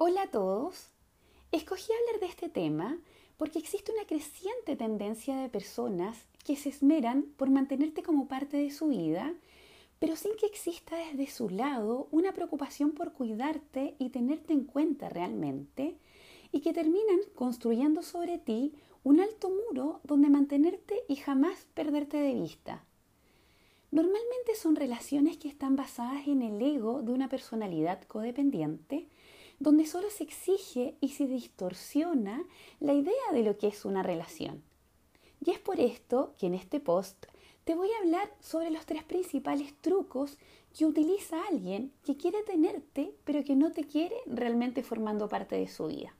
[0.00, 0.90] Hola a todos.
[1.50, 3.00] Escogí hablar de este tema
[3.36, 8.70] porque existe una creciente tendencia de personas que se esmeran por mantenerte como parte de
[8.70, 9.34] su vida,
[9.98, 15.08] pero sin que exista desde su lado una preocupación por cuidarte y tenerte en cuenta
[15.08, 15.96] realmente,
[16.52, 22.34] y que terminan construyendo sobre ti un alto muro donde mantenerte y jamás perderte de
[22.34, 22.84] vista.
[23.90, 29.08] Normalmente son relaciones que están basadas en el ego de una personalidad codependiente,
[29.58, 32.44] donde solo se exige y se distorsiona
[32.80, 34.62] la idea de lo que es una relación.
[35.44, 37.26] Y es por esto que en este post
[37.64, 40.38] te voy a hablar sobre los tres principales trucos
[40.76, 45.68] que utiliza alguien que quiere tenerte pero que no te quiere realmente formando parte de
[45.68, 46.14] su vida.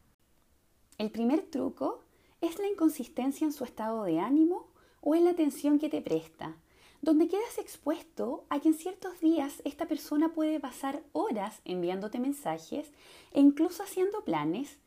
[0.98, 2.02] El primer truco
[2.40, 4.66] es la inconsistencia en su estado de ánimo
[5.00, 6.56] o en la atención que te presta
[7.00, 12.92] donde quedas expuesto a que en ciertos días esta persona puede pasar horas enviándote mensajes
[13.32, 14.78] e incluso haciendo planes,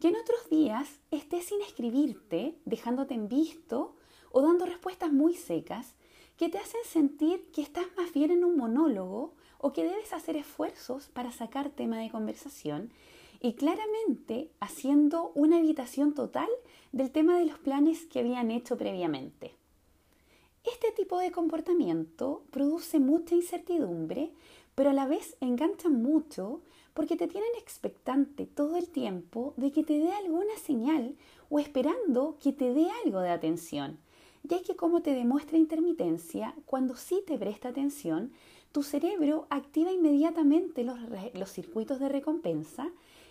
[0.00, 3.96] y en otros días estés sin escribirte, dejándote en visto
[4.30, 5.94] o dando respuestas muy secas
[6.36, 10.36] que te hacen sentir que estás más bien en un monólogo o que debes hacer
[10.36, 12.92] esfuerzos para sacar tema de conversación
[13.40, 16.48] y claramente haciendo una evitación total
[16.92, 19.57] del tema de los planes que habían hecho previamente.
[20.72, 24.32] Este tipo de comportamiento produce mucha incertidumbre,
[24.74, 26.60] pero a la vez engancha mucho
[26.92, 31.16] porque te tienen expectante todo el tiempo de que te dé alguna señal
[31.48, 33.98] o esperando que te dé algo de atención.
[34.42, 38.32] Ya que como te demuestra intermitencia, cuando sí te presta atención,
[38.70, 40.98] tu cerebro activa inmediatamente los,
[41.32, 42.90] los circuitos de recompensa,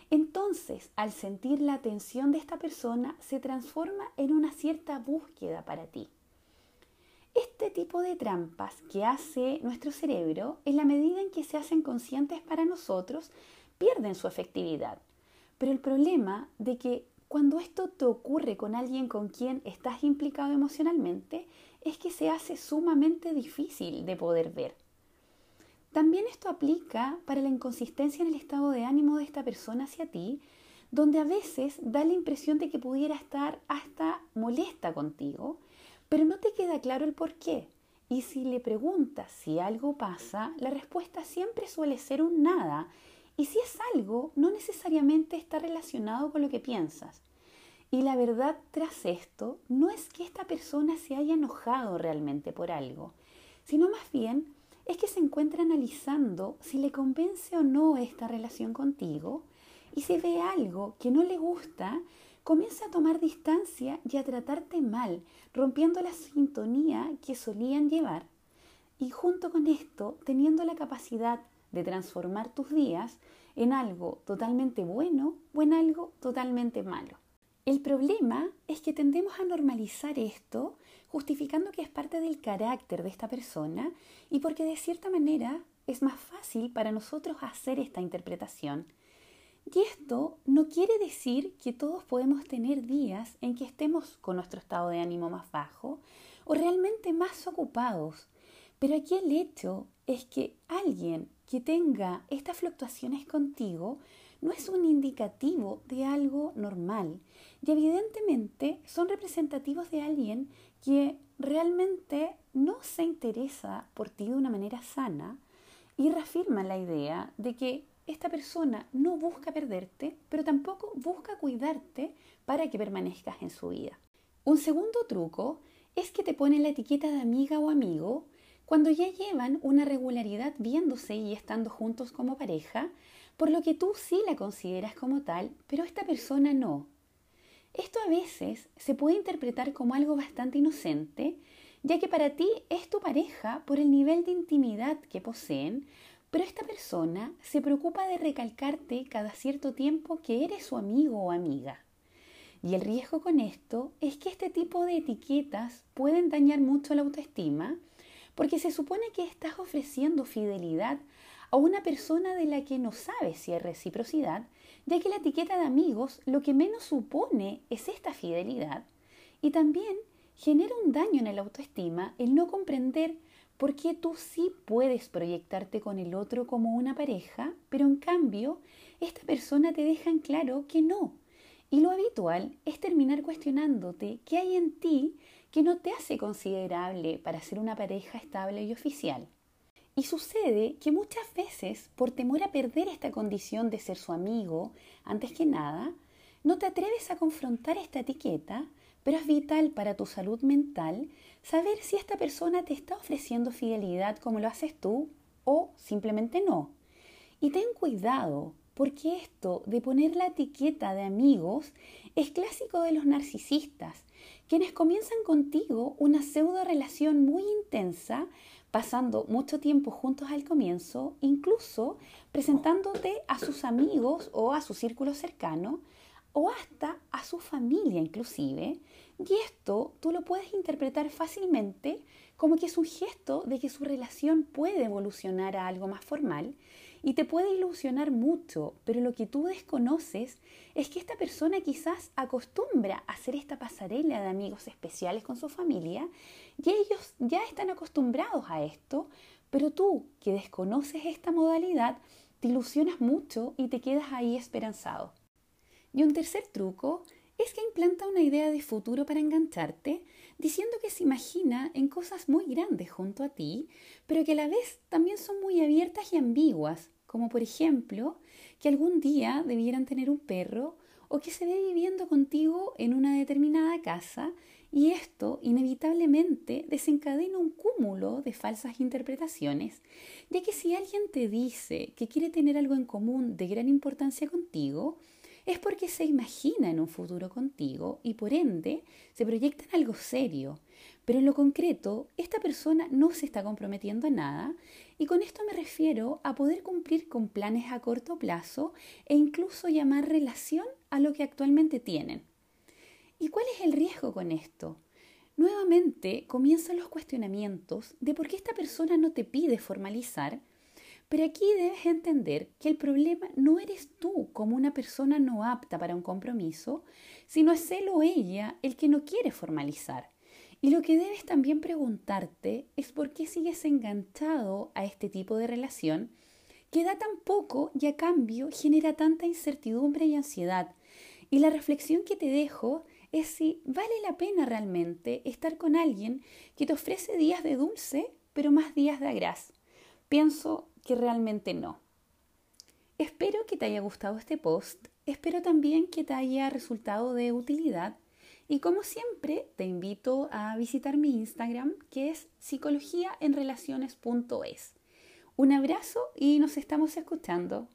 [0.10, 5.86] entonces al sentir la atención de esta persona se transforma en una cierta búsqueda para
[5.86, 6.10] ti.
[7.38, 11.84] Este tipo de trampas que hace nuestro cerebro, en la medida en que se hacen
[11.84, 13.30] conscientes para nosotros,
[13.78, 14.98] pierden su efectividad.
[15.60, 20.52] Pero el problema de que cuando esto te ocurre con alguien con quien estás implicado
[20.52, 21.48] emocionalmente,
[21.82, 24.74] es que se hace sumamente difícil de poder ver.
[25.92, 30.10] También esto aplica para la inconsistencia en el estado de ánimo de esta persona hacia
[30.10, 30.42] ti,
[30.90, 35.60] donde a veces da la impresión de que pudiera estar hasta molesta contigo,
[36.10, 37.68] pero no te queda claro el por qué.
[38.10, 42.88] Y si le preguntas si algo pasa, la respuesta siempre suele ser un nada.
[43.36, 47.22] Y si es algo, no necesariamente está relacionado con lo que piensas.
[47.92, 52.72] Y la verdad tras esto no es que esta persona se haya enojado realmente por
[52.72, 53.14] algo,
[53.64, 54.54] sino más bien
[54.86, 59.44] es que se encuentra analizando si le convence o no esta relación contigo
[59.96, 62.02] y si ve algo que no le gusta,
[62.48, 65.22] comienza a tomar distancia y a tratarte mal,
[65.54, 68.26] rompiendo la sintonía que solían llevar.
[69.00, 71.42] Y junto con esto, teniendo la capacidad
[71.74, 73.18] de transformar tus días
[73.58, 77.18] en algo totalmente bueno o en algo totalmente malo.
[77.66, 80.78] El problema es que tendemos a normalizar esto
[81.10, 83.92] justificando que es parte del carácter de esta persona
[84.30, 88.86] y porque de cierta manera es más fácil para nosotros hacer esta interpretación
[89.74, 94.60] y esto no quiere decir que todos podemos tener días en que estemos con nuestro
[94.60, 96.00] estado de ánimo más bajo
[96.46, 98.28] o realmente más ocupados.
[98.80, 103.98] Pero aquí el hecho es que alguien que tenga estas fluctuaciones contigo
[104.40, 107.20] no es un indicativo de algo normal
[107.66, 110.50] y evidentemente son representativos de alguien
[110.82, 115.38] que realmente no se interesa por ti de una manera sana
[115.98, 122.14] y reafirma la idea de que esta persona no busca perderte, pero tampoco busca cuidarte
[122.46, 124.00] para que permanezcas en su vida.
[124.44, 125.60] Un segundo truco
[125.96, 128.26] es que te ponen la etiqueta de amiga o amigo
[128.66, 132.90] cuando ya llevan una regularidad viéndose y estando juntos como pareja,
[133.36, 136.88] por lo que tú sí la consideras como tal, pero esta persona no.
[137.74, 141.38] Esto a veces se puede interpretar como algo bastante inocente,
[141.84, 145.88] ya que para ti es tu pareja por el nivel de intimidad que poseen,
[146.32, 151.32] pero esta persona se preocupa de recalcarte cada cierto tiempo que eres su amigo o
[151.32, 151.84] amiga.
[152.64, 157.02] Y el riesgo con esto es que este tipo de etiquetas pueden dañar mucho la
[157.02, 157.78] autoestima
[158.36, 161.00] porque se supone que estás ofreciendo fidelidad
[161.50, 164.48] a una persona de la que no sabes si hay reciprocidad,
[164.86, 168.84] ya que la etiqueta de amigos lo que menos supone es esta fidelidad
[169.42, 169.98] y también
[170.36, 173.16] genera un daño en la autoestima el no comprender
[173.58, 178.60] porque tú sí puedes proyectarte con el otro como una pareja, pero en cambio
[179.00, 181.14] esta persona te deja en claro que no.
[181.70, 185.18] Y lo habitual es terminar cuestionándote qué hay en ti
[185.52, 189.28] que no te hace considerable para ser una pareja estable y oficial.
[189.96, 194.72] Y sucede que muchas veces, por temor a perder esta condición de ser su amigo,
[195.04, 195.92] antes que nada,
[196.44, 198.68] no te atreves a confrontar esta etiqueta,
[199.08, 201.08] pero es vital para tu salud mental
[201.42, 205.08] saber si esta persona te está ofreciendo fidelidad como lo haces tú
[205.46, 206.72] o simplemente no.
[207.40, 211.72] Y ten cuidado, porque esto de poner la etiqueta de amigos
[212.18, 214.04] es clásico de los narcisistas,
[214.50, 218.28] quienes comienzan contigo una pseudo relación muy intensa,
[218.72, 221.98] pasando mucho tiempo juntos al comienzo, incluso
[222.34, 225.80] presentándote a sus amigos o a su círculo cercano,
[226.40, 228.80] o hasta a su familia inclusive,
[229.18, 232.04] y esto tú lo puedes interpretar fácilmente
[232.36, 236.54] como que es un gesto de que su relación puede evolucionar a algo más formal
[237.02, 240.38] y te puede ilusionar mucho, pero lo que tú desconoces
[240.76, 245.50] es que esta persona quizás acostumbra a hacer esta pasarela de amigos especiales con su
[245.50, 246.08] familia
[246.64, 249.10] y ellos ya están acostumbrados a esto,
[249.50, 251.98] pero tú que desconoces esta modalidad
[252.40, 255.14] te ilusionas mucho y te quedas ahí esperanzado.
[255.98, 257.02] Y un tercer truco
[257.40, 260.04] es que implanta una idea de futuro para engancharte,
[260.38, 263.68] diciendo que se imagina en cosas muy grandes junto a ti,
[264.06, 268.20] pero que a la vez también son muy abiertas y ambiguas, como por ejemplo
[268.60, 270.78] que algún día debieran tener un perro
[271.08, 274.34] o que se ve viviendo contigo en una determinada casa
[274.72, 279.82] y esto inevitablemente desencadena un cúmulo de falsas interpretaciones,
[280.30, 284.28] ya que si alguien te dice que quiere tener algo en común de gran importancia
[284.28, 285.00] contigo,
[285.48, 288.84] es porque se imagina en un futuro contigo y por ende
[289.14, 290.60] se proyecta en algo serio.
[291.06, 294.56] Pero en lo concreto, esta persona no se está comprometiendo a nada
[294.98, 298.74] y con esto me refiero a poder cumplir con planes a corto plazo
[299.06, 302.24] e incluso llamar relación a lo que actualmente tienen.
[303.18, 304.76] ¿Y cuál es el riesgo con esto?
[305.38, 310.42] Nuevamente comienzan los cuestionamientos de por qué esta persona no te pide formalizar
[311.10, 315.78] pero aquí debes entender que el problema no eres tú como una persona no apta
[315.78, 316.84] para un compromiso,
[317.28, 320.12] sino es él o ella el que no quiere formalizar.
[320.60, 325.48] Y lo que debes también preguntarte es por qué sigues enganchado a este tipo de
[325.48, 326.12] relación
[326.72, 330.76] que da tan poco y a cambio genera tanta incertidumbre y ansiedad.
[331.30, 336.22] Y la reflexión que te dejo es si vale la pena realmente estar con alguien
[336.56, 339.54] que te ofrece días de dulce, pero más días de agraz.
[340.10, 341.80] Pienso que realmente no.
[342.98, 348.00] Espero que te haya gustado este post, espero también que te haya resultado de utilidad
[348.48, 354.74] y como siempre te invito a visitar mi Instagram que es psicologiaenrelaciones.es.
[355.36, 357.70] Un abrazo y nos estamos escuchando.